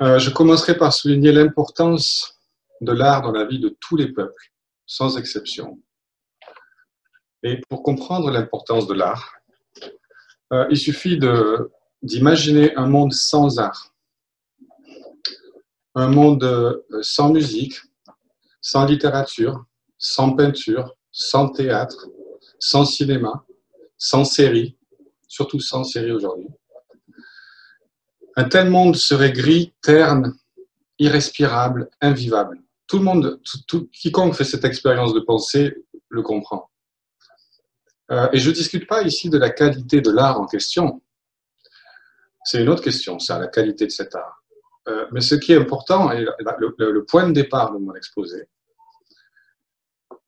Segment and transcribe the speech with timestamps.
[0.00, 2.40] Euh, je commencerai par souligner l'importance
[2.80, 4.52] de l'art dans la vie de tous les peuples,
[4.86, 5.80] sans exception.
[7.44, 9.34] Et pour comprendre l'importance de l'art,
[10.52, 11.18] euh, il suffit
[12.02, 13.94] d'imaginer un monde sans art,
[15.94, 17.80] un monde euh, sans musique,
[18.60, 19.64] sans littérature,
[19.96, 22.08] sans peinture, sans théâtre,
[22.58, 23.44] sans cinéma,
[23.96, 24.76] sans série,
[25.28, 26.48] surtout sans série aujourd'hui.
[28.36, 30.34] Un tel monde serait gris, terne,
[30.98, 32.60] irrespirable, invivable.
[32.86, 36.70] Tout le monde, tout, quiconque fait cette expérience de pensée le comprend.
[38.10, 41.00] Euh, et je ne discute pas ici de la qualité de l'art en question.
[42.44, 44.44] C'est une autre question, ça, la qualité de cet art.
[44.88, 48.48] Euh, mais ce qui est important, et le, point de départ de mon exposé,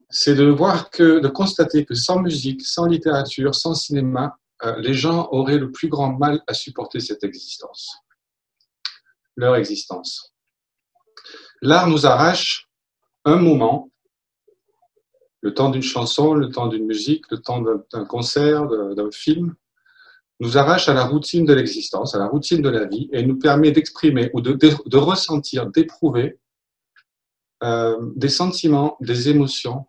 [0.09, 4.39] c'est de voir que, de constater que sans musique, sans littérature, sans cinéma,
[4.79, 7.99] les gens auraient le plus grand mal à supporter cette existence,
[9.37, 10.35] leur existence.
[11.63, 12.69] L'art nous arrache
[13.25, 13.91] un moment,
[15.41, 19.55] le temps d'une chanson, le temps d'une musique, le temps d'un concert, d'un film,
[20.41, 23.39] nous arrache à la routine de l'existence, à la routine de la vie, et nous
[23.39, 26.39] permet d'exprimer ou de, ressentir, d'éprouver
[27.63, 29.87] euh, des sentiments, des émotions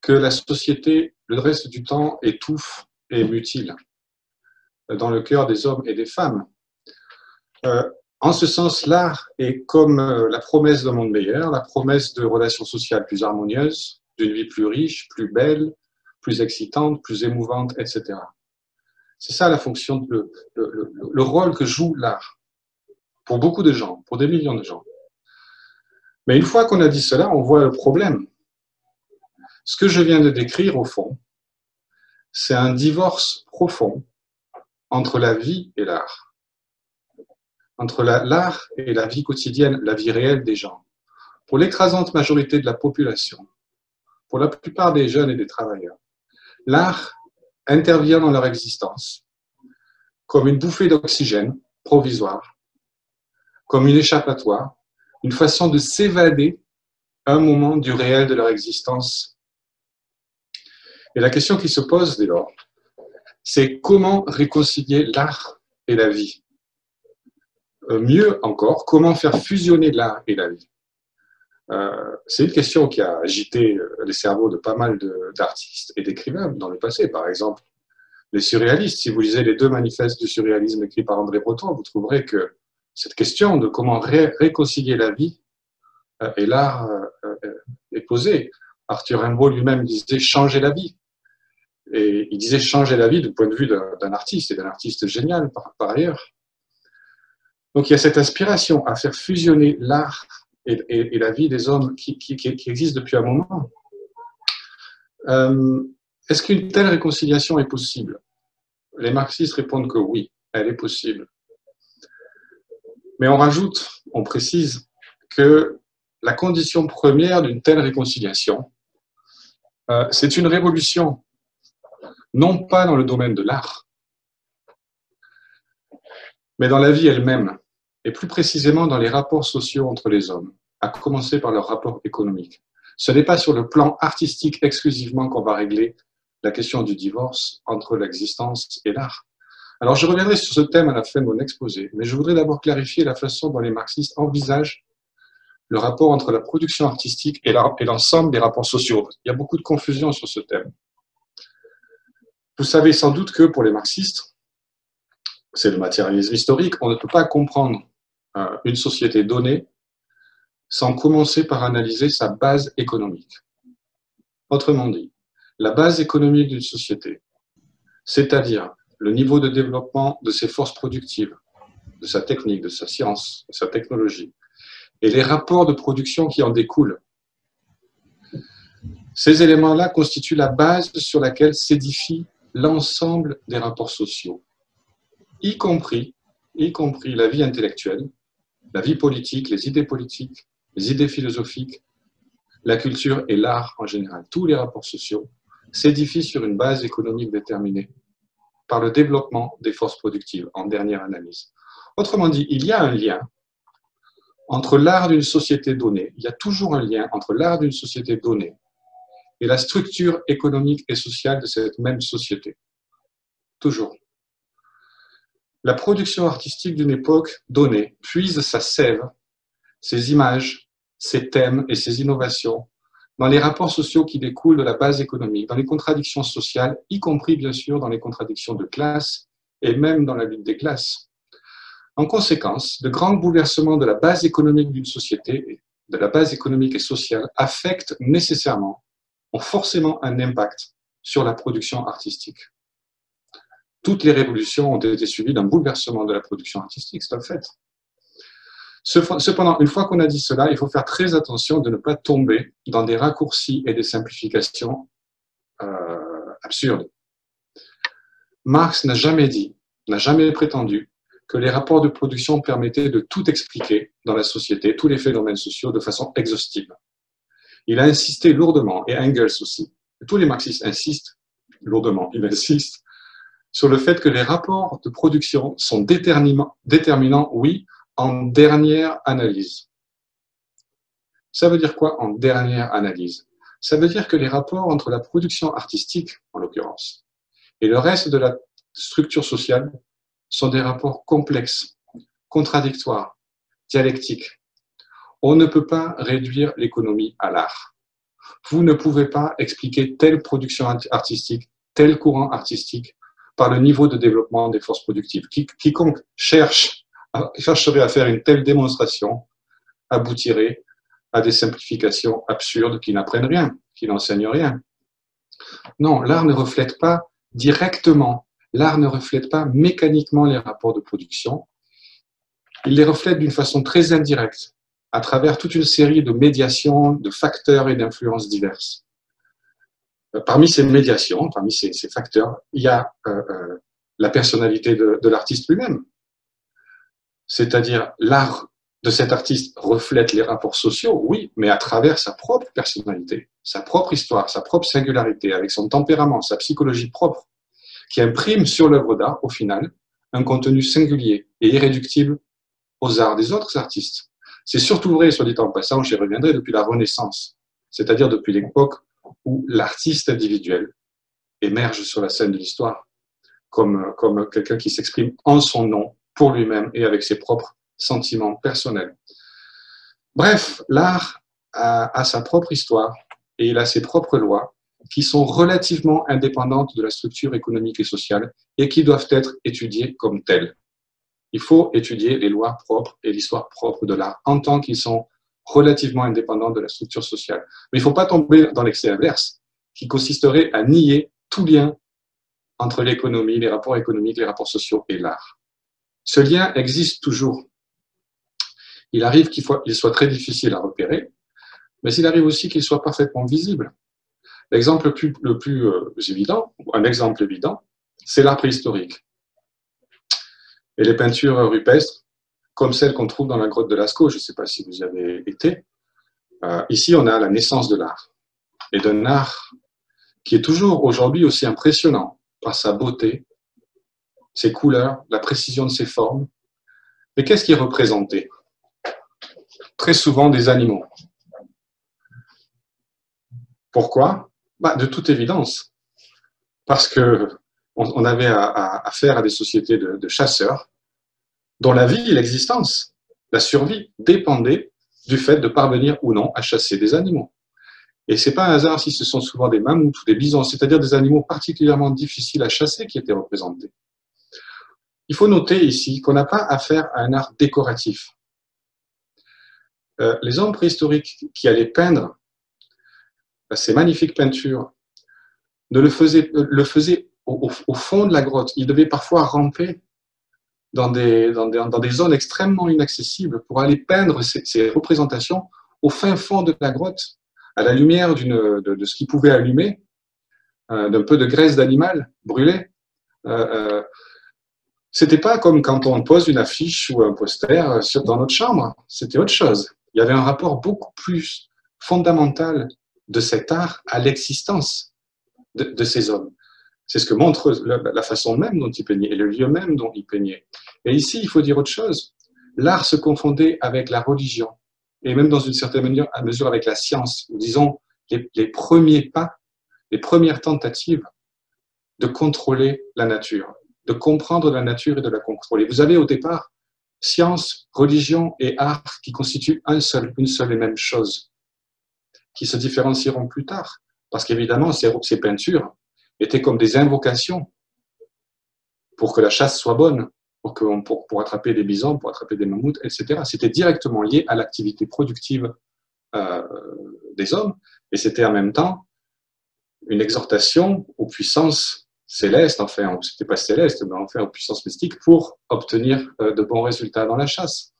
[0.00, 3.74] que la société, le reste du temps, étouffe et mutile
[4.88, 6.46] dans le cœur des hommes et des femmes.
[7.64, 7.88] Euh,
[8.20, 12.24] en ce sens, l'art est comme euh, la promesse d'un monde meilleur, la promesse de
[12.24, 15.74] relations sociales plus harmonieuses, d'une vie plus riche, plus belle,
[16.20, 18.14] plus excitante, plus émouvante, etc.
[19.18, 22.38] C'est ça la fonction, le, le, rôle que joue l'art
[23.24, 24.84] pour beaucoup de gens, pour des millions de gens.
[26.26, 28.26] Mais une fois qu'on a dit cela, on voit le problème.
[29.64, 31.18] Ce que je viens de décrire, au fond,
[32.32, 34.04] c'est un divorce profond
[34.92, 36.34] entre la vie et l'art,
[37.78, 40.84] entre l'art et la vie quotidienne, la vie réelle des gens.
[41.46, 43.48] Pour l'écrasante majorité de la population,
[44.28, 45.96] pour la plupart des jeunes et des travailleurs,
[46.66, 47.14] l'art
[47.66, 49.24] intervient dans leur existence
[50.26, 52.58] comme une bouffée d'oxygène provisoire,
[53.66, 54.74] comme une échappatoire,
[55.22, 56.60] une façon de s'évader
[57.24, 59.38] un moment du réel de leur existence.
[61.14, 62.50] Et la question qui se pose dès lors,
[63.42, 66.42] c'est comment réconcilier l'art et la vie.
[67.90, 70.68] Euh, mieux encore, comment faire fusionner l'art et la vie.
[71.70, 74.98] Euh, c'est une question qui a agité euh, les cerveaux de pas mal
[75.36, 77.08] d'artistes et d'écrivains dans le passé.
[77.08, 77.62] Par exemple,
[78.32, 78.98] les surréalistes.
[78.98, 82.56] Si vous lisez les deux manifestes du surréalisme écrits par André Breton, vous trouverez que
[82.94, 85.40] cette question de comment réconcilier la vie
[86.36, 86.88] et l'art
[87.90, 88.50] est posée.
[88.88, 90.96] Arthur Rimbaud lui-même disait changer la vie.
[91.92, 95.06] Et il disait changer la vie du point de vue d'un artiste, et d'un artiste
[95.06, 96.28] génial par, ailleurs.
[97.74, 100.26] Donc il y a cette aspiration à faire fusionner l'art
[100.66, 103.70] et, la vie des hommes qui, qui, existe depuis un moment.
[105.28, 105.82] Euh,
[106.28, 108.20] est-ce qu'une telle réconciliation est possible?
[108.98, 111.26] Les marxistes répondent que oui, elle est possible.
[113.18, 114.88] Mais on rajoute, on précise
[115.30, 115.80] que
[116.22, 118.70] la condition première d'une telle réconciliation,
[119.90, 121.22] euh, c'est une révolution
[122.34, 123.86] non pas dans le domaine de l'art,
[126.58, 127.58] mais dans la vie elle-même,
[128.04, 132.00] et plus précisément dans les rapports sociaux entre les hommes, à commencer par leurs rapports
[132.04, 132.62] économiques.
[132.96, 135.96] Ce n'est pas sur le plan artistique exclusivement qu'on va régler
[136.42, 139.26] la question du divorce entre l'existence et l'art.
[139.80, 142.34] Alors je reviendrai sur ce thème à la fin de mon exposé, mais je voudrais
[142.34, 144.84] d'abord clarifier la façon dont les marxistes envisagent
[145.68, 149.08] le rapport entre la production artistique et l'ensemble des rapports sociaux.
[149.24, 150.70] Il y a beaucoup de confusion sur ce thème.
[152.62, 154.36] Vous savez sans doute que pour les marxistes,
[155.52, 157.90] c'est le matérialisme historique, on ne peut pas comprendre
[158.36, 159.66] euh, une société donnée
[160.68, 163.34] sans commencer par analyser sa base économique.
[164.48, 165.10] Autrement dit,
[165.58, 167.20] la base économique d'une société,
[168.04, 168.70] c'est-à-dire
[169.00, 171.34] le niveau de développement de ses forces productives,
[172.00, 174.32] de sa technique, de sa science, de sa technologie,
[175.00, 177.00] et les rapports de production qui en découlent.
[179.16, 184.42] Ces éléments-là constituent la base sur laquelle s'édifie l'ensemble des rapports sociaux,
[185.40, 186.14] y compris,
[186.54, 188.08] la vie intellectuelle,
[188.74, 190.46] la vie politique, les idées politiques,
[190.76, 191.82] les idées philosophiques,
[192.64, 194.24] la culture et l'art en général.
[194.30, 195.28] Tous les rapports sociaux
[195.72, 197.90] s'édifient sur une base économique déterminée
[198.68, 201.52] par le développement des forces productives en dernière analyse.
[201.96, 203.20] Autrement dit, il y a un lien
[204.48, 208.16] entre l'art d'une société donnée, il y a toujours un lien entre l'art d'une société
[208.16, 208.54] donnée
[209.42, 212.56] et la structure économique et sociale de cette même société.
[213.58, 213.92] Toujours.
[215.64, 219.02] La production artistique d'une époque donnée puise sa sève,
[219.80, 222.68] ses images, ses thèmes et ses innovations
[223.18, 227.00] dans les rapports sociaux qui découlent de la base économique, dans les contradictions sociales, y
[227.00, 229.28] compris bien sûr dans les contradictions de classe
[229.60, 231.10] et même dans la lutte des classes.
[231.96, 236.76] En conséquence, de grands bouleversements de la base économique d'une société, de la base économique
[236.76, 238.82] et sociale, affectent nécessairement,
[239.32, 242.38] ont forcément un impact sur la production artistique.
[243.82, 247.44] Toutes les révolutions ont été suivies d'un bouleversement de la production artistique, c'est un fait.
[248.84, 251.94] Cependant, une fois qu'on a dit cela, il faut faire très attention de ne pas
[251.94, 254.88] tomber dans des raccourcis et des simplifications
[255.62, 256.88] euh, absurdes.
[258.44, 259.56] Marx n'a jamais dit,
[259.86, 260.90] n'a jamais prétendu
[261.28, 265.36] que les rapports de production permettaient de tout expliquer dans la société, tous les phénomènes
[265.36, 266.72] sociaux, de façon exhaustive.
[267.66, 269.72] Il a insisté lourdement, et Engels aussi,
[270.08, 271.16] tous les marxistes insistent
[271.60, 272.82] lourdement, il insiste
[273.52, 277.66] sur le fait que les rapports de production sont déterminants, oui,
[277.96, 279.68] en dernière analyse.
[281.30, 283.28] Ça veut dire quoi en dernière analyse?
[283.60, 287.04] Ça veut dire que les rapports entre la production artistique, en l'occurrence,
[287.60, 288.36] et le reste de la
[288.72, 289.70] structure sociale
[290.28, 291.76] sont des rapports complexes,
[292.28, 293.16] contradictoires,
[293.70, 294.41] dialectiques.
[295.22, 297.74] On ne peut pas réduire l'économie à l'art.
[298.50, 302.96] Vous ne pouvez pas expliquer telle production artistique, tel courant artistique
[303.36, 305.28] par le niveau de développement des forces productives.
[305.28, 306.84] Quiconque cherche
[307.36, 309.26] chercherait à faire une telle démonstration
[309.90, 310.64] aboutirait
[311.12, 314.60] à des simplifications absurdes qui n'apprennent rien, qui n'enseignent rien.
[315.78, 317.02] Non, l'art ne reflète pas
[317.34, 321.46] directement, l'art ne reflète pas mécaniquement les rapports de production,
[322.64, 324.51] il les reflète d'une façon très indirecte,
[324.92, 328.84] à travers toute une série de médiations, de facteurs et d'influences diverses.
[330.14, 333.58] Euh, parmi ces médiations, parmi ces, facteurs, il y a euh, euh,
[333.98, 335.84] la personnalité de l'artiste lui-même
[337.32, 338.48] c'est-à-dire l'art
[338.82, 343.62] de cet artiste reflète les rapports sociaux, oui, mais à travers sa propre personnalité, sa
[343.62, 347.26] propre histoire, sa propre singularité, avec son tempérament, sa psychologie propre,
[347.90, 349.72] qui imprime sur l'œuvre d'art, au final,
[350.12, 352.18] un contenu singulier et irréductible
[352.82, 354.10] aux arts des autres artistes.
[354.44, 357.36] C'est surtout vrai, soit dit en passant, j'y reviendrai, depuis la Renaissance,
[357.70, 358.74] c'est-à-dire depuis l'époque
[359.24, 360.72] où l'artiste individuel
[361.40, 362.86] émerge sur la scène de l'histoire
[363.50, 368.36] comme, comme quelqu'un qui s'exprime en son nom pour lui-même et avec ses propres sentiments
[368.36, 368.96] personnels.
[370.14, 371.20] Bref, l'art
[371.52, 372.94] a, sa propre histoire
[373.38, 374.54] et il a ses propres lois
[374.90, 379.94] qui sont relativement indépendantes de la structure économique et sociale et qui doivent être étudiées
[379.96, 380.56] comme telles.
[381.32, 385.06] Il faut étudier les lois propres et l'histoire propre de l'art en tant qu'ils sont
[385.44, 387.44] relativement indépendants de la structure sociale.
[387.72, 389.40] Mais il ne faut pas tomber dans l'excès inverse,
[389.74, 391.76] qui consisterait à nier tout lien
[392.58, 395.38] entre l'économie, les rapports économiques, les rapports sociaux et l'art.
[396.04, 397.44] Ce lien existe toujours.
[398.92, 401.10] Il arrive qu'il soit très difficile à repérer,
[401.82, 403.74] mais il arrive aussi qu'il soit parfaitement visible.
[404.50, 404.92] L'exemple
[405.22, 407.62] le plus, euh, évident, un exemple évident,
[408.04, 409.02] c'est l'art préhistorique.
[410.78, 412.04] Et les peintures rupestres,
[412.54, 414.72] comme celles qu'on trouve dans la grotte de Lascaux, je ne sais pas si vous
[414.72, 415.64] y avez été,
[416.44, 418.10] euh, ici on a la naissance de l'art,
[418.72, 419.52] et d'un art
[420.24, 423.26] qui est toujours aujourd'hui aussi impressionnant par sa beauté,
[424.34, 426.26] ses couleurs, la précision de ses formes.
[427.16, 428.30] Mais qu'est-ce qui est représenté?
[429.76, 430.84] Très souvent des animaux.
[433.70, 434.30] Pourquoi?
[434.60, 435.72] Bah, De toute évidence.
[436.66, 437.28] Parce que
[437.76, 440.70] on, avait affaire à, à, des sociétés de, chasseurs
[441.60, 442.94] dont la vie, l'existence,
[443.30, 444.72] la survie dépendait
[445.06, 447.32] du fait de parvenir ou non à chasser des animaux.
[448.08, 450.80] Et c'est pas un hasard si ce sont souvent des mammouths ou des bisons, c'est-à-dire
[450.80, 453.70] des animaux particulièrement difficiles à chasser qui étaient représentés.
[455.08, 458.10] Il faut noter ici qu'on n'a pas affaire à un art décoratif.
[460.00, 462.18] Euh, les hommes préhistoriques qui allaient peindre
[463.52, 464.72] euh, ces magnifiques peintures
[465.70, 468.52] ne le faisaient, le faisaient au, fond de la grotte.
[468.56, 469.80] Ils devaient parfois ramper
[470.72, 475.48] dans des, dans des, zones extrêmement inaccessibles pour aller peindre ces, représentations
[475.82, 477.18] au fin fond de la grotte,
[477.56, 479.82] à la lumière de, de, ce qu'ils pouvaient allumer,
[480.70, 482.70] euh, d'un peu de graisse d'animal brûlée.
[484.94, 488.74] C'était pas comme quand on pose une affiche ou un poster dans notre chambre.
[488.88, 489.74] C'était autre chose.
[489.94, 492.68] Il y avait un rapport beaucoup plus fondamental
[493.08, 494.92] de cet art à l'existence
[495.54, 496.30] de, ces hommes.
[496.86, 499.90] C'est ce que montre la, façon même dont ils peignaient et le lieu même dont
[499.94, 500.46] ils peignaient.
[500.84, 502.14] Et ici, il faut dire autre chose.
[502.56, 504.48] L'art se confondait avec la religion
[505.02, 509.36] et même dans une certaine mesure, avec la science, disons les, premiers pas,
[509.90, 511.02] les premières tentatives
[511.98, 513.54] de contrôler la nature
[513.86, 515.66] de comprendre la nature et de la contrôler.
[515.66, 516.50] Vous avez au départ
[517.00, 521.32] science, religion et art qui constituent un seul, une seule et même chose,
[522.34, 523.78] qui se différencieront plus tard.
[524.10, 525.74] Parce qu'évidemment, ces peintures
[526.22, 527.52] étaient comme des invocations
[528.96, 530.08] pour que la chasse soit bonne,
[530.42, 533.22] pour, attraper des bisons, pour attraper des mammouths, etc.
[533.24, 535.52] C'était directement lié à l'activité productive
[536.14, 536.42] euh,
[537.16, 537.54] des hommes,
[537.90, 538.86] et c'était en même temps
[539.88, 545.38] une exhortation aux puissances célestes, enfin, c'était pas céleste, mais enfin aux puissances mystiques, pour
[545.48, 547.72] obtenir euh, de bons résultats dans la chasse.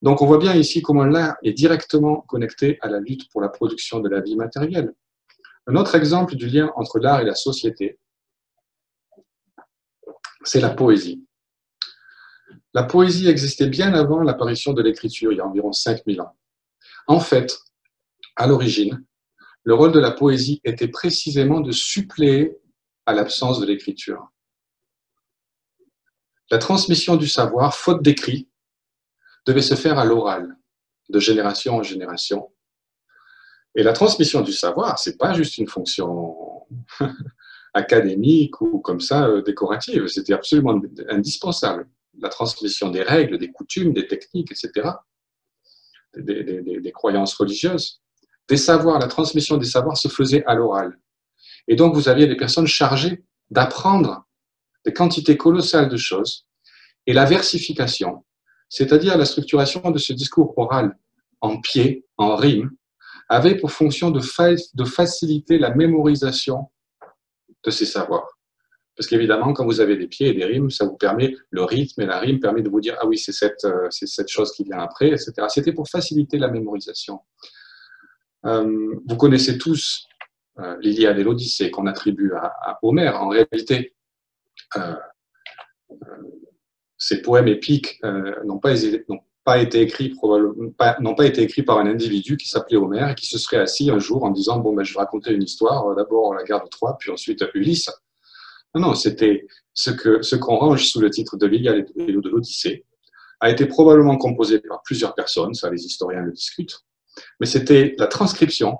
[0.00, 3.48] Donc on voit bien ici comment l'art est directement connecté à la lutte pour la
[3.48, 4.92] production de la vie matérielle.
[5.66, 7.98] Un autre exemple du lien entre l'art et la société,
[10.44, 11.24] c'est la poésie.
[12.74, 16.36] La poésie existait bien avant l'apparition de l'écriture, il y a environ 5000 ans.
[17.06, 17.58] En fait,
[18.36, 19.04] à l'origine,
[19.64, 22.56] le rôle de la poésie était précisément de suppléer
[23.06, 24.32] à l'absence de l'écriture.
[26.50, 28.48] La transmission du savoir, faute d'écrit,
[29.46, 30.56] devait se faire à l'oral,
[31.08, 32.52] de génération en génération.
[33.74, 36.66] Et la transmission du savoir, c'est pas juste une fonction
[37.74, 41.88] académique ou comme ça euh, décorative, c'était absolument indispensable.
[42.18, 44.90] La transmission des règles, des coutumes, des techniques, etc.,
[46.14, 48.02] des, des croyances religieuses,
[48.48, 50.98] des savoirs, la transmission des savoirs se faisait à l'oral.
[51.68, 54.26] Et donc, vous aviez des personnes chargées d'apprendre
[54.84, 56.46] des quantités colossales de choses
[57.06, 58.24] et la versification,
[58.68, 60.98] c'est-à-dire la structuration de ce discours oral
[61.40, 62.70] en pied, en rime,
[63.28, 64.20] avait pour fonction de,
[64.84, 66.70] faciliter la mémorisation
[67.64, 68.38] de ces savoirs.
[68.96, 72.02] Parce qu'évidemment, quand vous avez des pieds et des rimes, ça vous permet, le rythme
[72.02, 74.64] et la rime permet de vous dire, ah oui, c'est cette, euh, cette chose qui
[74.64, 75.32] vient après, etc.
[75.48, 77.20] C'était pour faciliter la mémorisation.
[78.44, 80.06] Euh, vous connaissez tous
[80.58, 83.22] euh, l'Iliade et l'Odyssée qu'on attribue à, Homère.
[83.22, 83.94] En réalité,
[86.98, 88.00] ces poèmes épiques
[88.44, 88.74] n'ont pas,
[89.44, 90.14] pas, été écrits
[91.00, 93.90] n'ont pas été écrits par un individu qui s'appelait Homère et qui se serait assis
[93.90, 96.68] un jour en disant bon ben je vais raconter une histoire d'abord la guerre de
[96.68, 97.90] Troie puis ensuite Ulysse.
[98.74, 102.28] Non non c'était ce que ce qu'on range sous le titre de l'Iliade et de
[102.28, 102.84] l'Odyssée
[103.40, 106.80] a été probablement composé par plusieurs personnes ça les historiens le discutent
[107.40, 108.78] mais c'était la transcription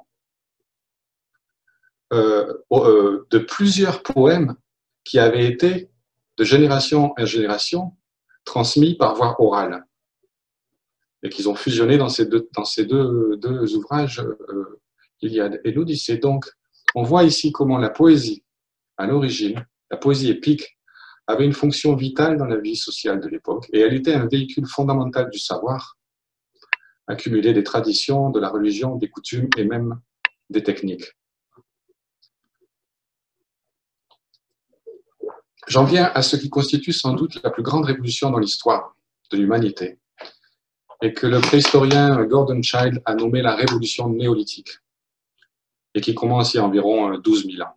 [2.12, 4.54] euh, euh, de plusieurs poèmes
[5.02, 5.90] qui avaient été,
[6.36, 7.96] de génération en génération,
[8.44, 9.86] transmis par voie orale
[11.22, 14.80] et qu'ils ont fusionné dans ces deux, ouvrages, euh,
[15.20, 16.18] l'Iliade et l'Odyssée.
[16.18, 16.46] Donc,
[16.94, 18.44] on voit ici comment la poésie,
[18.96, 20.78] à l'origine, la poésie épique,
[21.26, 24.66] avait une fonction vitale dans la vie sociale de l'époque, et elle était un véhicule
[24.66, 25.96] fondamental du savoir,
[27.06, 30.00] accumuler des traditions, de la religion, des coutumes et même
[30.50, 31.12] des techniques.
[35.68, 38.96] J'en viens à ce qui constitue sans doute la plus grande révolution dans l'histoire
[39.30, 40.01] de l'humanité
[41.02, 44.78] et que le préhistorien Gordon Child a nommé la révolution néolithique
[45.94, 47.74] et qui commence il y a environ 12 000 ans.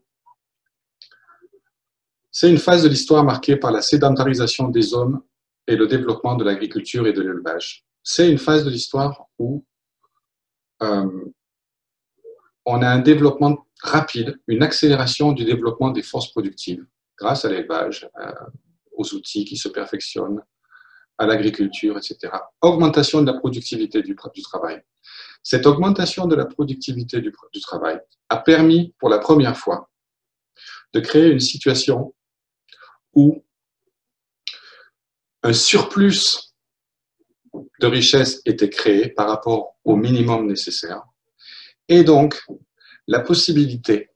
[2.31, 5.21] C'est une phase de l'histoire marquée par la sédentarisation des hommes
[5.67, 9.65] et le développement de l'agriculture et de l'élevage c'est une phase de l'histoire où
[10.83, 11.25] euh,
[12.65, 16.85] on a un développement rapide, une accélération du développement des forces productives
[17.17, 18.31] grâce à l'élevage, euh,
[18.93, 20.41] aux outils qui se perfectionnent,
[21.17, 22.33] à l'agriculture, etc.
[22.61, 24.81] Augmentation de la productivité du, travail.
[25.43, 29.89] Cette augmentation de la productivité du, travail a permis pour la première fois
[30.93, 32.13] de créer une situation
[33.13, 33.43] où
[35.43, 36.53] un surplus
[37.79, 41.03] de richesse était créée par rapport au minimum nécessaire.
[41.87, 42.41] Et donc,
[43.07, 44.09] la possibilité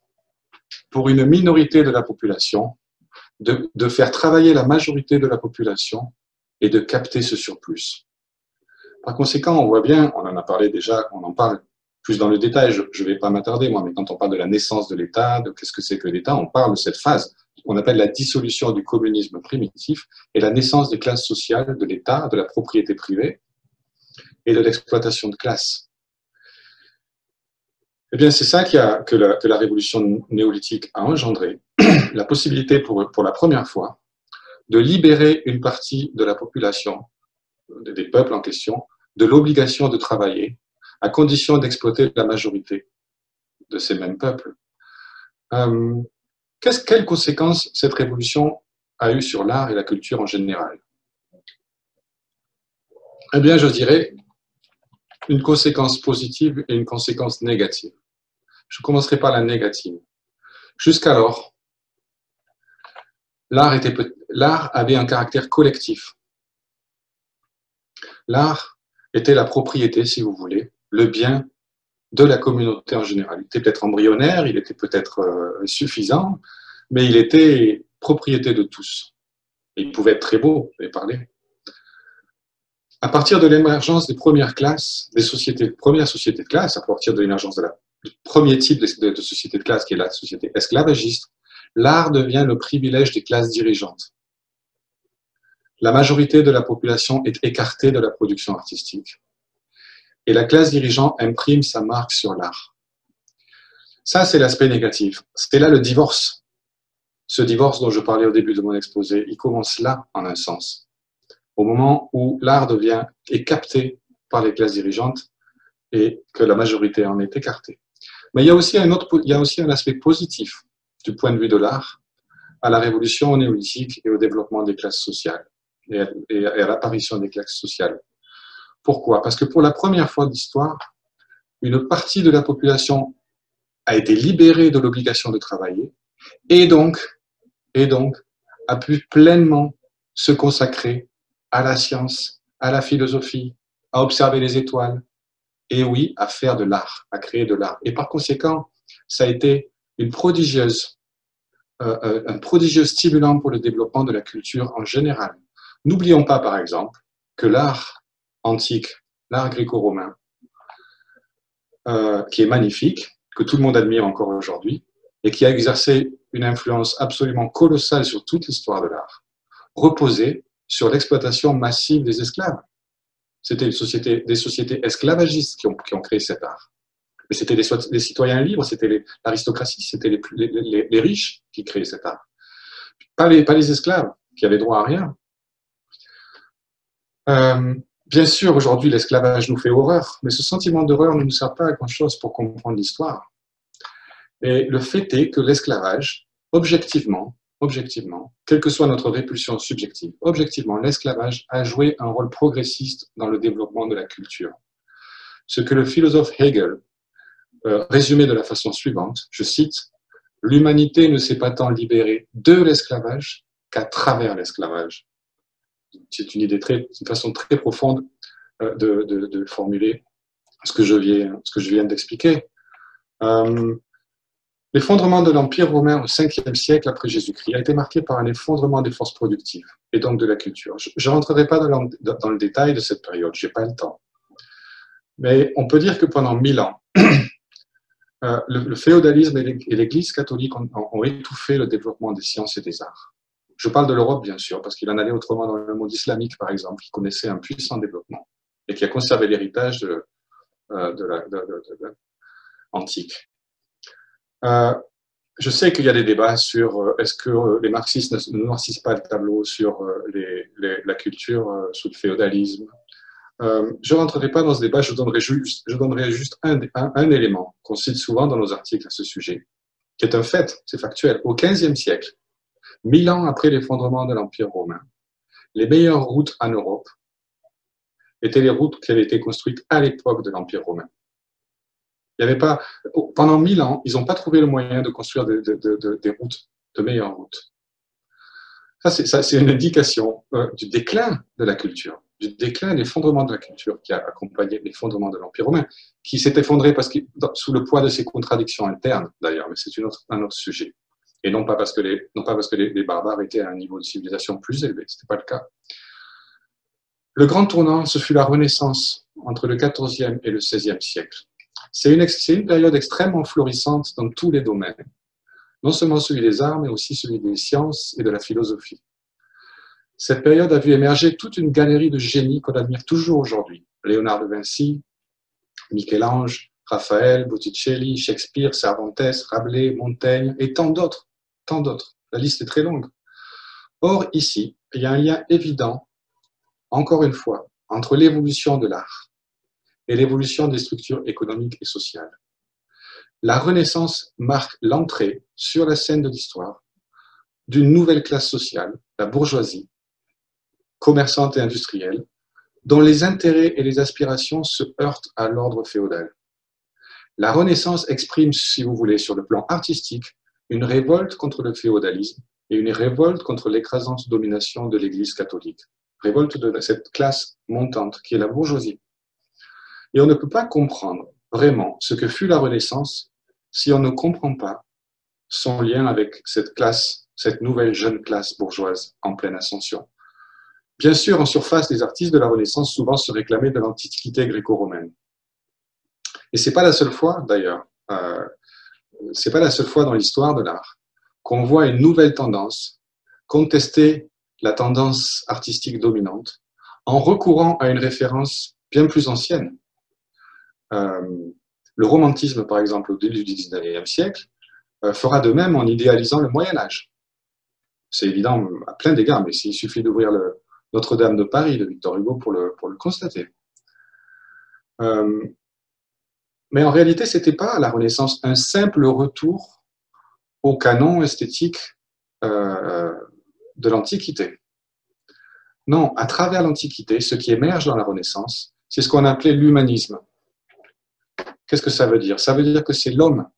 [0.89, 2.77] pour une minorité de la population
[3.39, 6.12] de, faire travailler la majorité de la population
[6.61, 8.05] et de capter ce surplus.
[9.03, 11.61] Par conséquent, on voit bien, on en a parlé déjà, on en parle
[12.03, 14.37] plus dans le détail, je ne vais pas m'attarder moi, mais quand on parle de
[14.37, 17.33] la naissance de l'État, de qu'est-ce que c'est que l'État, on parle de cette phase
[17.65, 22.27] qu'on appelle la dissolution du communisme primitif et la naissance des classes sociales, de l'État,
[22.31, 23.41] de la propriété privée
[24.45, 25.89] et de l'exploitation de classe.
[28.11, 31.59] Eh bien, c'est ça que, la, que, la, révolution néolithique a engendré,
[32.13, 33.99] la possibilité pour, pour la première fois
[34.69, 37.05] de libérer une partie de la population,
[37.81, 38.83] des peuples en question,
[39.15, 40.57] de l'obligation de travailler,
[41.01, 42.88] à condition d'exploiter la majorité
[43.69, 44.55] de ces mêmes peuples.
[45.53, 45.95] Euh,
[46.59, 48.59] quelles conséquences cette révolution
[48.99, 50.79] a eu sur l'art et la culture en général?
[53.33, 54.13] Eh bien, je dirais
[55.29, 57.93] une conséquence positive et une conséquence négative.
[58.67, 59.99] Je commencerai par la négative.
[60.77, 61.53] Jusqu'alors,
[63.51, 63.93] l'art était
[64.29, 66.15] l'art avait un caractère collectif.
[68.27, 68.77] L'art
[69.13, 71.48] était la propriété, si vous voulez, le bien
[72.12, 73.39] de la communauté en général.
[73.41, 76.39] Il était peut-être embryonnaire, il était peut-être euh, suffisant,
[76.89, 79.13] mais il était propriété de tous.
[79.75, 81.29] il pouvait être très beau, avez parlé.
[83.01, 87.13] À partir de l'émergence des premières classes, des sociétés, premières sociétés de classe, à partir
[87.13, 87.59] de l'émergence
[88.03, 91.31] du premier type de société de classe, qui est la société esclavagiste,
[91.75, 94.13] l'art devient le privilège des classes dirigeantes.
[95.81, 99.21] La majorité de la population est écartée de la production artistique.
[100.25, 102.75] Et la classe dirigeante imprime sa marque sur l'art.
[104.03, 105.24] Ça, c'est l'aspect négatif.
[105.36, 106.43] C'est là le divorce.
[107.27, 110.36] Ce divorce dont je parlais au début de mon exposé, il commence là, en un
[110.36, 110.89] sens.
[111.55, 115.29] Au moment où l'art devient, est capté par les classes dirigeantes
[115.93, 117.79] et que la majorité en est écartée.
[118.33, 120.63] Mais il y a aussi un, autre, il y a aussi un aspect positif
[121.05, 122.01] du point de vue de l'art
[122.62, 125.45] à la révolution néolithique et au développement des classes sociales
[125.89, 128.00] et à, l'apparition des classes sociales.
[128.84, 129.22] Pourquoi?
[129.22, 130.77] Parce que pour la première fois de l'histoire,
[131.62, 133.15] une partie de la population
[133.86, 135.91] a été libérée de l'obligation de travailler
[136.50, 137.00] et donc,
[137.74, 138.17] et donc
[138.67, 139.74] a pu pleinement
[140.13, 141.08] se consacrer
[141.51, 143.55] à la science, à la philosophie,
[143.91, 145.01] à observer les étoiles,
[145.69, 147.77] et oui, à faire de l'art, à créer de l'art.
[147.84, 148.69] Et par conséquent,
[149.08, 154.86] ça a été euh, euh, un prodigieux stimulant pour le développement de la culture en
[154.86, 155.36] général.
[155.86, 157.00] N'oublions pas, par exemple,
[157.36, 158.03] que l'art
[158.43, 158.88] antique,
[159.31, 160.15] l'art gréco-romain,
[161.88, 164.83] euh, qui est magnifique, que tout le monde admire encore aujourd'hui,
[165.24, 169.24] et qui a exercé une influence absolument colossale sur toute l'histoire de l'art,
[169.75, 172.59] reposait sur l'exploitation massive des esclaves.
[173.41, 176.71] C'était des sociétés esclavagistes qui ont, créé cet art.
[177.29, 182.27] Mais c'était des, citoyens libres, c'était l'aristocratie, c'était les, riches qui créaient cet art.
[183.15, 185.15] Pas les, pas les esclaves, qui avaient droit à rien.
[187.29, 187.75] Euh,
[188.07, 191.67] bien sûr, aujourd'hui, l'esclavage nous fait horreur, mais ce sentiment d'horreur ne nous sert pas
[191.67, 193.31] à grand-chose pour comprendre l'histoire.
[194.42, 200.77] Et le fait est que l'esclavage, objectivement, objectivement, quelle que soit notre répulsion subjective, objectivement,
[200.77, 204.53] l'esclavage a joué un rôle progressiste dans le développement de la culture.
[205.46, 206.77] Ce que le philosophe Hegel
[207.65, 209.92] euh, résumait de la façon suivante, je cite,
[210.42, 215.08] L'humanité ne s'est pas tant libérée de l'esclavage qu'à travers l'esclavage
[216.09, 216.59] c'est une
[217.07, 218.05] façon très profonde
[218.61, 220.03] euh, de, formuler
[220.65, 222.47] ce que je viens, d'expliquer.
[223.23, 223.75] Euh,
[224.73, 228.81] l'effondrement de l'Empire romain au 5e siècle après Jésus-Christ a été marqué par un effondrement
[228.81, 230.75] des forces productives et donc de la culture.
[230.77, 233.65] Je ne rentrerai pas dans le, dans le, détail de cette période, je n'ai pas
[233.65, 234.01] le temps.
[235.17, 241.03] Mais on peut dire que pendant mille ans, euh, le, féodalisme et l'Église catholique ont
[241.03, 243.13] étouffé le développement des sciences et des arts.
[243.59, 246.37] Je parle de l'Europe, bien sûr, parce qu'il en allait autrement dans le monde islamique,
[246.37, 248.25] par exemple, qui connaissait un puissant développement
[248.69, 250.05] et qui a conservé l'héritage de,
[250.72, 251.89] euh, la,
[252.72, 253.29] antique.
[254.45, 254.74] Euh,
[255.39, 258.79] je sais qu'il y a des débats sur euh, est-ce que les marxistes ne noircissent
[258.79, 259.85] pas le tableau sur
[260.85, 262.65] la culture sous le féodalisme.
[263.41, 267.55] je ne rentrerai pas dans ce débat, je donnerai juste, donnerai juste un, un, élément
[267.61, 269.45] qu'on cite souvent dans nos articles à ce sujet,
[269.98, 271.19] qui est un fait, c'est factuel.
[271.25, 272.13] Au XVe siècle,
[272.83, 274.79] Mille ans après l'effondrement de l'Empire romain,
[275.53, 276.87] les meilleures routes en Europe
[278.22, 280.87] étaient les routes qui avaient été construites à l'époque de l'Empire romain.
[282.18, 282.61] Il y avait pas,
[283.15, 287.15] pendant mille ans, ils n'ont pas trouvé le moyen de construire des routes, de meilleures
[287.15, 287.51] routes.
[288.81, 293.37] Ça, c'est une indication euh, du déclin de la culture, du déclin, l'effondrement de la
[293.37, 295.65] culture qui a accompagné l'effondrement de l'Empire romain,
[296.01, 297.00] qui s'est effondré parce que,
[297.33, 299.72] sous le poids de ses contradictions internes, d'ailleurs, mais c'est
[300.09, 300.74] un autre sujet
[301.24, 303.55] et non pas parce que les, non pas parce que les, barbares étaient à un
[303.55, 305.48] niveau de civilisation plus élevé, ce n'était pas le cas.
[307.14, 311.25] Le grand tournant, ce fut la Renaissance entre le XIVe et le XVIe siècle.
[311.72, 314.86] C'est une, une période extrêmement florissante dans tous les domaines,
[315.62, 318.82] non seulement celui des arts, mais aussi celui des sciences et de la philosophie.
[319.98, 323.66] Cette période a vu émerger toute une galerie de génies qu'on admire toujours aujourd'hui.
[323.84, 324.82] Léonard de Vinci,
[325.72, 331.08] Michel-Ange, Raphaël, Botticelli, Shakespeare, Cervantes, Rabelais, Montaigne et tant d'autres
[331.50, 331.96] tant d'autres.
[332.12, 332.85] La liste est très longue.
[333.81, 335.88] Or, ici, il y a un lien évident,
[336.70, 339.09] encore une fois, entre l'évolution de l'art
[339.88, 342.12] et l'évolution des structures économiques et sociales.
[343.24, 346.64] La Renaissance marque l'entrée sur la scène de l'histoire
[347.48, 349.68] d'une nouvelle classe sociale, la bourgeoisie,
[350.77, 352.05] commerçante et industrielle,
[352.64, 356.14] dont les intérêts et les aspirations se heurtent à l'ordre féodal.
[357.18, 360.16] La Renaissance exprime, si vous voulez, sur le plan artistique,
[360.50, 365.62] une révolte contre le féodalisme et une révolte contre l'écrasante domination de l'Église catholique.
[366.01, 368.79] Révolte de cette classe montante qui est la bourgeoisie.
[369.94, 373.12] Et on ne peut pas comprendre vraiment ce que fut la Renaissance
[373.51, 374.66] si on ne comprend pas
[375.27, 379.88] son lien avec cette classe, cette nouvelle jeune classe bourgeoise en pleine ascension.
[380.79, 384.92] Bien sûr, en surface, les artistes de la Renaissance souvent se réclamaient de l'antiquité gréco-romaine.
[386.31, 388.25] Et c'est pas la seule fois, d'ailleurs, euh,
[389.14, 390.77] c'est pas la seule fois dans l'histoire de l'art
[391.24, 392.79] qu'on voit une nouvelle tendance
[393.27, 394.09] contester
[394.42, 396.42] la tendance artistique dominante
[396.85, 399.57] en recourant à une référence bien plus ancienne.
[400.74, 401.31] Euh,
[401.75, 404.25] le romantisme, par exemple, au début du XIXe siècle,
[404.83, 406.90] euh, fera de même en idéalisant le Moyen Âge.
[407.92, 410.12] C'est évident à plein d'égards, mais il suffit d'ouvrir
[410.74, 413.29] Notre-Dame de Paris de Victor Hugo pour le, pour le constater.
[414.81, 415.24] Euh,
[416.51, 419.64] mais en réalité, ce n'était pas la Renaissance un simple retour
[420.44, 421.57] au canon esthétique
[422.24, 422.94] euh,
[423.57, 424.40] de l'Antiquité.
[425.68, 430.00] Non, à travers l'Antiquité, ce qui émerge dans la Renaissance, c'est ce qu'on appelait l'humanisme.
[431.46, 432.20] Qu'est-ce que ça veut dire?
[432.20, 433.29] Ça veut dire que c'est l'homme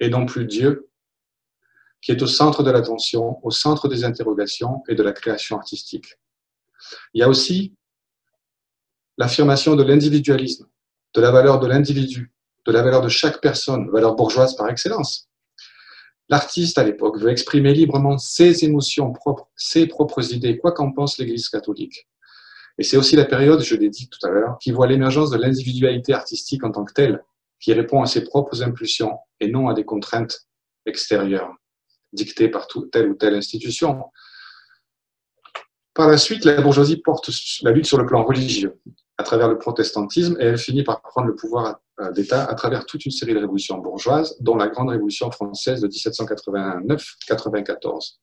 [0.00, 0.90] et non plus Dieu
[2.02, 6.18] qui est au centre de l'attention, au centre des interrogations et de la création artistique.
[7.14, 7.74] Il y a aussi
[9.16, 10.68] l'affirmation de l'individualisme,
[11.14, 12.32] de la valeur de l'individu,
[12.66, 15.28] de la valeur de chaque personne, valeur bourgeoise par excellence.
[16.28, 21.18] L'artiste à l'époque veut exprimer librement ses émotions propres, ses propres idées, quoi qu'en pense
[21.18, 22.08] l'Église catholique.
[22.78, 25.36] Et c'est aussi la période, je l'ai dit tout à l'heure, qui voit l'émergence de
[25.36, 27.22] l'individualité artistique en tant que telle,
[27.60, 30.46] qui répond à ses propres impulsions et non à des contraintes
[30.86, 31.54] extérieures
[32.12, 34.04] dictées par telle ou telle institution.
[35.94, 37.30] Par la suite, la bourgeoisie porte
[37.62, 38.80] la lutte sur le plan religieux
[39.22, 42.86] à travers le protestantisme et elle finit par prendre le pouvoir euh, d'État à travers
[42.86, 48.16] toute une série de révolutions bourgeoises, dont la Grande Révolution française de 1789-94.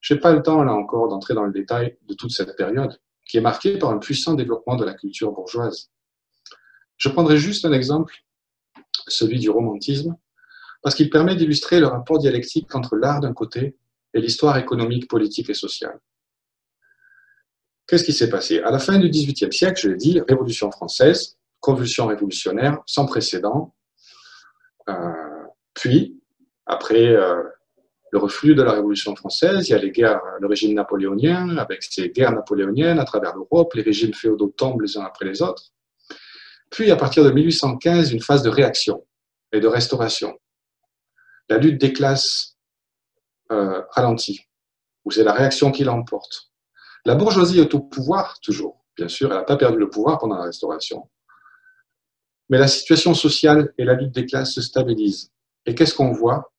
[0.00, 2.98] Je n'ai pas le temps, là encore, d'entrer dans le détail de toute cette période,
[3.28, 5.90] qui est marquée par un puissant développement de la culture bourgeoise.
[6.96, 8.14] Je prendrai juste un exemple,
[9.08, 10.16] celui du romantisme,
[10.82, 13.76] parce qu'il permet d'illustrer le rapport dialectique entre l'art d'un côté
[14.14, 16.00] et l'histoire économique, politique et sociale.
[17.90, 18.60] Qu'est-ce qui s'est passé?
[18.60, 23.74] À la fin du XVIIIe siècle, je l'ai dit, Révolution française, convulsion révolutionnaire sans précédent.
[24.88, 24.94] Euh,
[25.74, 26.16] puis,
[26.66, 27.42] après euh,
[28.12, 31.82] le reflux de la Révolution française, il y a les guerres, le régime napoléonien, avec
[31.82, 35.72] ses guerres napoléoniennes à travers l'Europe, les régimes féodaux tombent les uns après les autres.
[36.70, 39.04] Puis, à partir de 1815, une phase de réaction
[39.50, 40.38] et de restauration.
[41.48, 42.56] La lutte des classes
[43.50, 44.46] euh, ralentit,
[45.04, 46.49] où c'est la réaction qui l'emporte.
[47.04, 50.36] La bourgeoisie est au pouvoir, toujours, bien sûr, elle n'a pas perdu le pouvoir pendant
[50.36, 51.08] la Restauration.
[52.50, 55.32] Mais la situation sociale et la lutte des classes se stabilisent.
[55.66, 56.52] Et qu'est-ce qu'on voit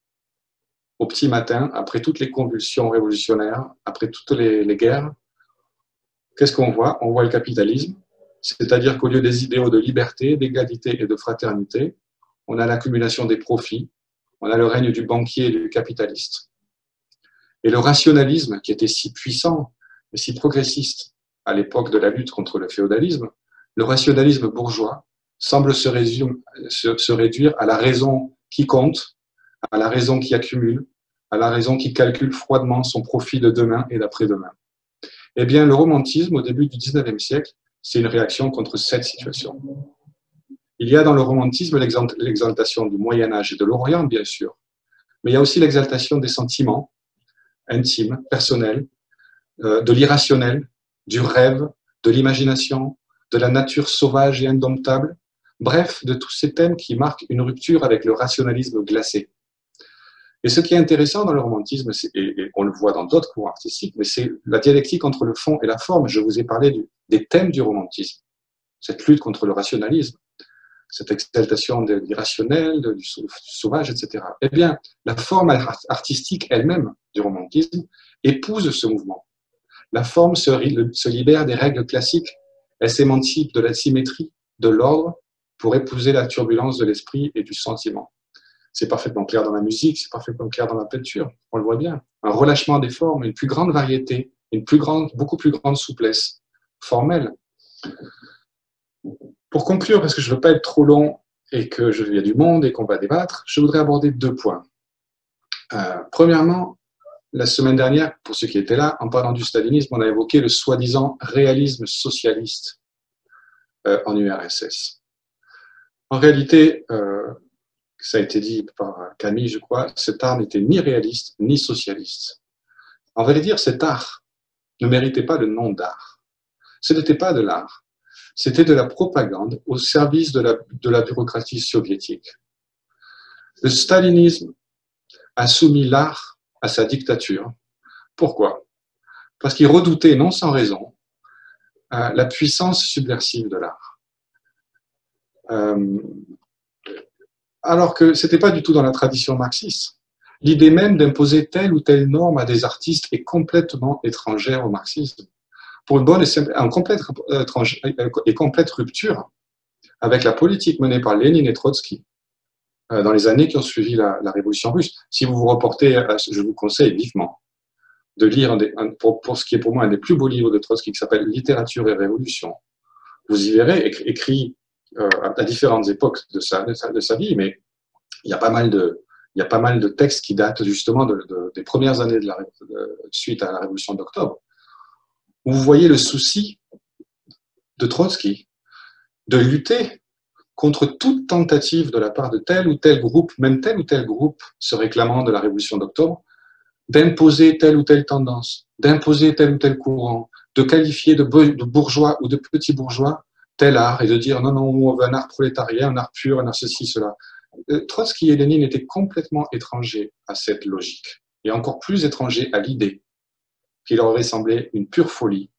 [0.99, 5.11] au petit matin, après toutes les convulsions révolutionnaires, après toutes les, guerres?
[6.37, 6.97] Qu'est-ce qu'on voit?
[7.01, 7.95] On voit le capitalisme,
[8.41, 11.95] c'est-à-dire qu'au lieu des idéaux de liberté, d'égalité et de fraternité,
[12.47, 13.89] on a l'accumulation des profits,
[14.41, 16.49] on a le règne du banquier et du capitaliste.
[17.63, 19.73] Et le rationalisme, qui était si puissant
[20.11, 21.13] mais si progressiste
[21.45, 23.29] à l'époque de la lutte contre le féodalisme,
[23.75, 25.05] le rationalisme bourgeois
[25.39, 25.89] semble se,
[27.11, 29.17] réduire à la raison qui compte,
[29.71, 30.85] à la raison qui accumule,
[31.31, 34.51] à la raison qui calcule froidement son profit de demain et d'après-demain.
[35.35, 39.59] Eh bien, le romantisme, au début du XIXe siècle, c'est une réaction contre cette situation.
[40.77, 44.57] Il y a dans le romantisme l'exaltation du Moyen Âge et de l'Orient, bien sûr,
[45.23, 46.91] mais il y a aussi l'exaltation des sentiments
[47.67, 48.87] intimes, personnels,
[49.61, 50.67] de l'irrationnel,
[51.07, 51.67] du rêve,
[52.03, 52.97] de l'imagination,
[53.31, 55.17] de la nature sauvage et indomptable,
[55.59, 59.29] bref, de tous ces thèmes qui marquent une rupture avec le rationalisme glacé.
[60.43, 63.49] Et ce qui est intéressant dans le romantisme, et, on le voit dans d'autres courants
[63.49, 66.07] artistiques, mais c'est la dialectique entre le fond et la forme.
[66.07, 68.21] Je vous ai parlé des thèmes du romantisme,
[68.79, 70.17] cette lutte contre le rationalisme,
[70.89, 74.25] cette exaltation de l'irrationnel, du sauvage, etc.
[74.41, 75.55] Eh bien, la forme
[75.89, 77.83] artistique elle-même du romantisme
[78.23, 79.25] épouse ce mouvement.
[79.93, 82.29] La forme se, libère des règles classiques,
[82.79, 85.15] elle s'émancipe de la symétrie, de l'ordre,
[85.57, 88.11] pour épouser la turbulence de l'esprit et du sentiment.
[88.73, 91.75] C'est parfaitement clair dans la musique, c'est parfaitement clair dans la peinture, on le voit
[91.75, 92.01] bien.
[92.23, 96.41] Un relâchement des formes, une plus grande variété, une plus grande, beaucoup plus grande souplesse
[96.79, 97.31] formelle.
[99.49, 101.19] Pour conclure, parce que je ne veux pas être trop long
[101.51, 104.63] et qu'il y a du monde et qu'on va débattre, je voudrais aborder deux points.
[105.73, 106.77] Euh, premièrement,
[107.33, 110.41] la semaine dernière, pour ceux qui étaient là, en parlant du stalinisme, on a évoqué
[110.41, 112.79] le soi-disant réalisme socialiste
[113.87, 115.01] euh, en URSS.
[116.09, 117.33] En réalité, euh,
[117.97, 122.41] ça a été dit par Camille, je crois, cet art n'était ni réaliste ni socialiste.
[123.15, 124.23] En vrai dire, cet art
[124.81, 126.19] ne méritait pas le nom d'art.
[126.81, 127.85] Ce n'était pas de l'art,
[128.35, 132.27] c'était de la propagande au service de la, de la bureaucratie soviétique.
[133.61, 134.53] Le stalinisme
[135.35, 136.30] a soumis l'art
[136.61, 137.51] à sa dictature.
[138.15, 138.65] Pourquoi?
[139.39, 140.93] Parce qu'il redoutait, non sans raison,
[141.93, 143.99] euh, la puissance subversive de l'art.
[145.49, 145.97] Euh,
[147.63, 149.97] alors que ce n'était pas du tout dans la tradition marxiste.
[150.41, 155.27] L'idée même d'imposer telle ou telle norme à des artistes est complètement étrangère au marxisme.
[155.85, 157.45] Pour une bonne et, complète, euh,
[158.25, 159.29] et complète rupture
[159.99, 162.03] avec la politique menée par Lénine et Trotsky
[162.91, 164.93] dans les années qui ont suivi la, révolution russe.
[165.09, 165.99] Si vous vous reportez,
[166.31, 167.39] je vous conseille vivement
[168.17, 168.57] de lire,
[168.99, 171.25] pour, ce qui est pour moi un des plus beaux livres de Trotsky, qui s'appelle
[171.25, 172.53] Littérature et Révolution.
[173.29, 174.55] Vous y verrez, écrit
[174.99, 177.61] euh, à différentes époques de sa, de sa, vie, mais
[178.25, 179.01] il y a pas mal de,
[179.35, 182.27] il y a pas mal de textes qui datent justement de, des premières années de
[182.27, 182.37] la,
[183.11, 184.39] suite à la Révolution d'octobre,
[185.45, 186.59] où vous voyez le souci
[187.77, 188.47] de Trotsky
[189.27, 190.00] de lutter
[190.61, 194.05] contre toute tentative de la part de tel ou tel groupe, même tel ou tel
[194.05, 196.23] groupe se réclamant de la Révolution d'octobre,
[196.87, 202.27] d'imposer telle ou telle tendance, d'imposer tel ou tel courant, de qualifier de, bourgeois ou
[202.27, 203.25] de petits bourgeois
[203.57, 206.39] tel art et de dire non, non, on veut un art prolétarien, un art pur,
[206.39, 207.15] un art ceci, cela.
[207.71, 212.59] Euh, Trotsky et Lénine étaient complètement étrangers à cette logique et encore plus étrangers à
[212.59, 213.01] l'idée
[213.87, 215.49] qu'il leur aurait semblé une pure folie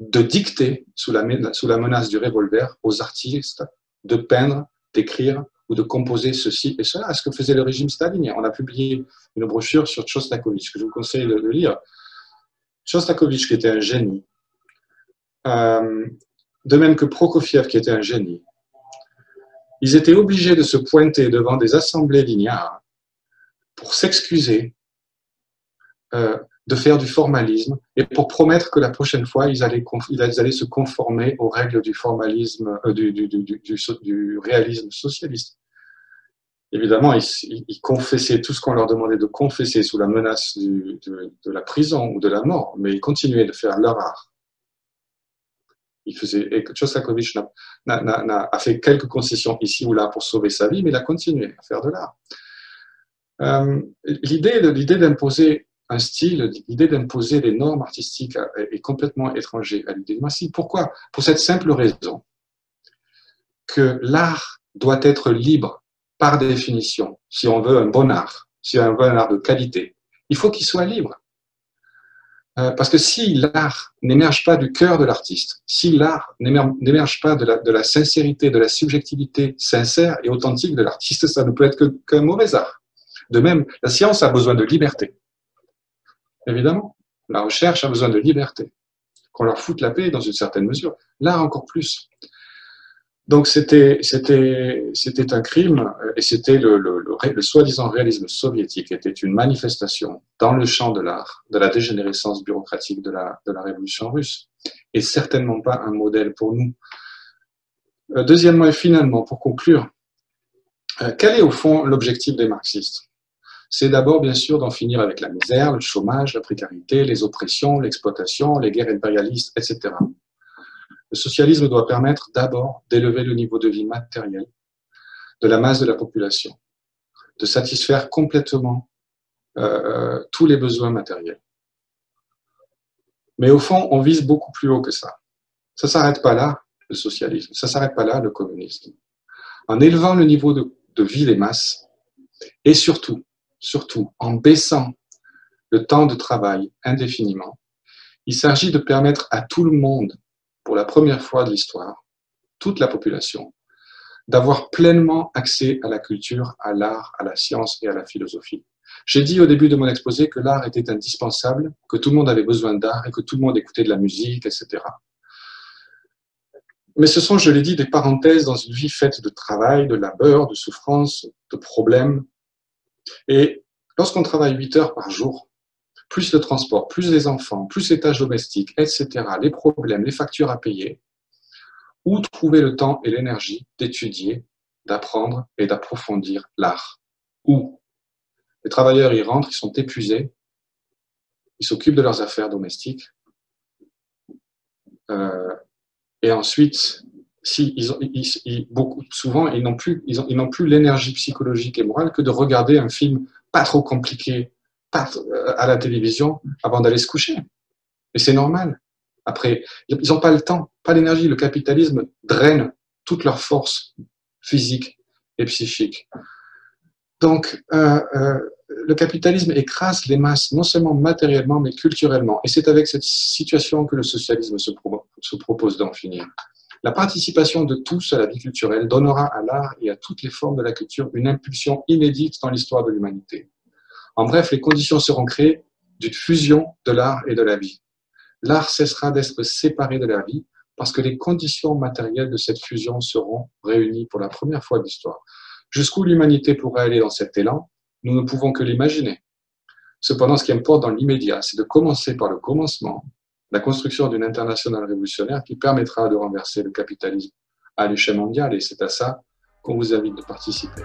[0.00, 3.62] de dicter sous la menace du revolver aux artistes
[4.04, 8.34] de peindre, d'écrire ou de composer ceci et cela, ce que faisait le régime stalinien?
[8.36, 9.04] On a publié
[9.36, 11.78] une brochure sur Shostakovich, que je vous conseille de, lire.
[12.84, 14.24] Shostakovich, qui était un génie,
[15.46, 16.06] euh,
[16.64, 18.42] de même que Prokofiev, qui était un génie,
[19.80, 22.82] ils étaient obligés de se pointer devant des assemblées lignards
[23.74, 24.74] pour s'excuser
[26.14, 30.22] euh, de faire du formalisme et pour promettre que la prochaine fois, ils allaient, ils
[30.22, 35.58] allaient se conformer aux règles du formalisme, euh, du, réalisme socialiste.
[36.72, 40.98] Évidemment, ils, confessaient tout ce qu'on leur demandait de confesser sous la menace de,
[41.44, 44.32] la prison ou de la mort, mais ils continuaient de faire leur art.
[46.06, 47.52] Il faisait, et Shostakovich a,
[47.86, 51.54] a, fait quelques concessions ici ou là pour sauver sa vie, mais il a continué
[51.56, 52.16] à faire de l'art.
[53.40, 58.38] Euh, l'idée d'imposer un style, l'idée d'imposer des normes artistiques
[58.72, 60.50] est complètement étranger à l'idée de Massy.
[60.50, 60.92] Pourquoi?
[61.12, 62.22] Pour cette simple raison
[63.66, 65.82] que l'art doit être libre
[66.18, 67.18] par définition.
[67.28, 69.96] Si on veut un bon art, si on veut un art de qualité,
[70.30, 71.14] il faut qu'il soit libre.
[72.56, 77.34] Euh, parce que si l'art n'émerge pas du cœur de l'artiste, si l'art n'émerge pas
[77.34, 81.92] de la, sincérité, de la subjectivité sincère et authentique de l'artiste, ça ne peut être
[82.06, 82.80] qu'un mauvais art.
[83.30, 85.16] De même, la science a besoin de liberté
[86.46, 86.96] évidemment.
[87.28, 88.70] La recherche a besoin de liberté.
[89.32, 90.96] Qu'on leur foute la paix dans une certaine mesure.
[91.20, 92.08] L'art encore plus.
[93.26, 94.00] Donc c'était
[95.32, 101.00] un crime et c'était le, soi-disant réalisme soviétique était une manifestation dans le champ de
[101.00, 104.50] l'art de la dégénérescence bureaucratique de la, de la révolution russe
[104.92, 106.74] et certainement pas un modèle pour nous.
[108.14, 109.88] Euh, deuxièmement et finalement, pour conclure,
[111.00, 113.08] euh, quel est au fond l'objectif des marxistes?
[113.76, 117.80] C'est d'abord bien sûr d'en finir avec la misère, le chômage, la précarité, les oppressions,
[117.80, 119.92] l'exploitation, les guerres impérialistes, etc.
[121.10, 124.46] Le socialisme doit permettre d'abord d'élever le niveau de vie matériel
[125.42, 126.56] de la masse de la population,
[127.40, 128.88] de satisfaire complètement
[129.58, 131.40] euh, tous les besoins matériels.
[133.38, 135.16] Mais au fond, on vise beaucoup plus haut que ça.
[135.74, 137.52] Ça ne s'arrête pas là, le socialisme.
[137.54, 138.92] Ça ne s'arrête pas là, le communisme.
[139.66, 141.88] En élevant le niveau de, de vie des masses,
[142.64, 143.24] et surtout
[143.64, 144.92] surtout en baissant
[145.70, 147.58] le temps de travail indéfiniment,
[148.26, 150.14] il s'agit de permettre à tout le monde,
[150.64, 152.04] pour la première fois de l'histoire,
[152.58, 153.52] toute la population,
[154.28, 158.64] d'avoir pleinement accès à la culture, à l'art, à la science et à la philosophie.
[159.06, 162.28] J'ai dit au début de mon exposé que l'art était indispensable, que tout le monde
[162.28, 164.82] avait besoin d'art et que tout le monde écoutait de la musique, etc.
[166.96, 169.96] Mais ce sont, je l'ai dit, des parenthèses dans une vie faite de travail, de
[169.96, 172.24] labeur, de souffrance, de problèmes,
[173.28, 173.64] et
[173.98, 175.48] lorsqu'on travaille 8 heures par jour,
[176.08, 179.08] plus le transport, plus les enfants, plus les tâches domestiques, etc.,
[179.40, 181.00] les problèmes, les factures à payer,
[182.04, 184.44] où trouver le temps et l'énergie d'étudier,
[184.84, 187.00] d'apprendre et d'approfondir l'art?
[187.44, 187.80] Où?
[188.64, 190.32] Les travailleurs y rentrent, ils sont épuisés,
[191.58, 193.08] ils s'occupent de leurs affaires domestiques,
[195.10, 195.54] euh,
[196.22, 197.02] et ensuite,
[197.44, 202.10] si beaucoup, souvent, ils n'ont plus, ils ont, ils n'ont plus l'énergie psychologique et morale
[202.10, 204.50] que de regarder un film pas trop compliqué
[204.96, 207.36] euh, à la télévision avant d'aller se coucher.
[208.14, 208.80] Et c'est normal.
[209.26, 211.28] Après, ils n'ont pas le temps, pas l'énergie.
[211.28, 212.72] Le capitalisme draine
[213.04, 213.94] toute leur force
[214.40, 214.98] physique
[215.38, 216.08] et psychique.
[217.20, 222.40] Donc, euh, euh, le capitalisme écrase les masses, non seulement matériellement, mais culturellement.
[222.44, 226.26] Et c'est avec cette situation que le socialisme se propose d'en finir.
[226.84, 230.28] La participation de tous à la vie culturelle donnera à l'art et à toutes les
[230.28, 233.50] formes de la culture une impulsion inédite dans l'histoire de l'humanité.
[234.16, 235.64] En bref, les conditions seront créées
[235.98, 237.80] d'une fusion de l'art et de la vie.
[238.42, 240.44] L'art cessera d'être séparé de la vie
[240.76, 244.84] parce que les conditions matérielles de cette fusion seront réunies pour la première fois de
[244.84, 245.20] l'histoire.
[245.70, 247.70] Jusqu'où l'humanité pourrait aller dans cet élan,
[248.02, 249.22] nous ne pouvons que l'imaginer.
[250.00, 253.06] Cependant, ce qui importe dans l'immédiat, c'est de commencer par le commencement,
[253.54, 257.30] la construction d'une internationale révolutionnaire qui permettra de renverser le capitalisme
[257.76, 259.20] à l'échelle mondiale, et c'est à ça
[259.62, 260.82] qu'on vous invite de participer.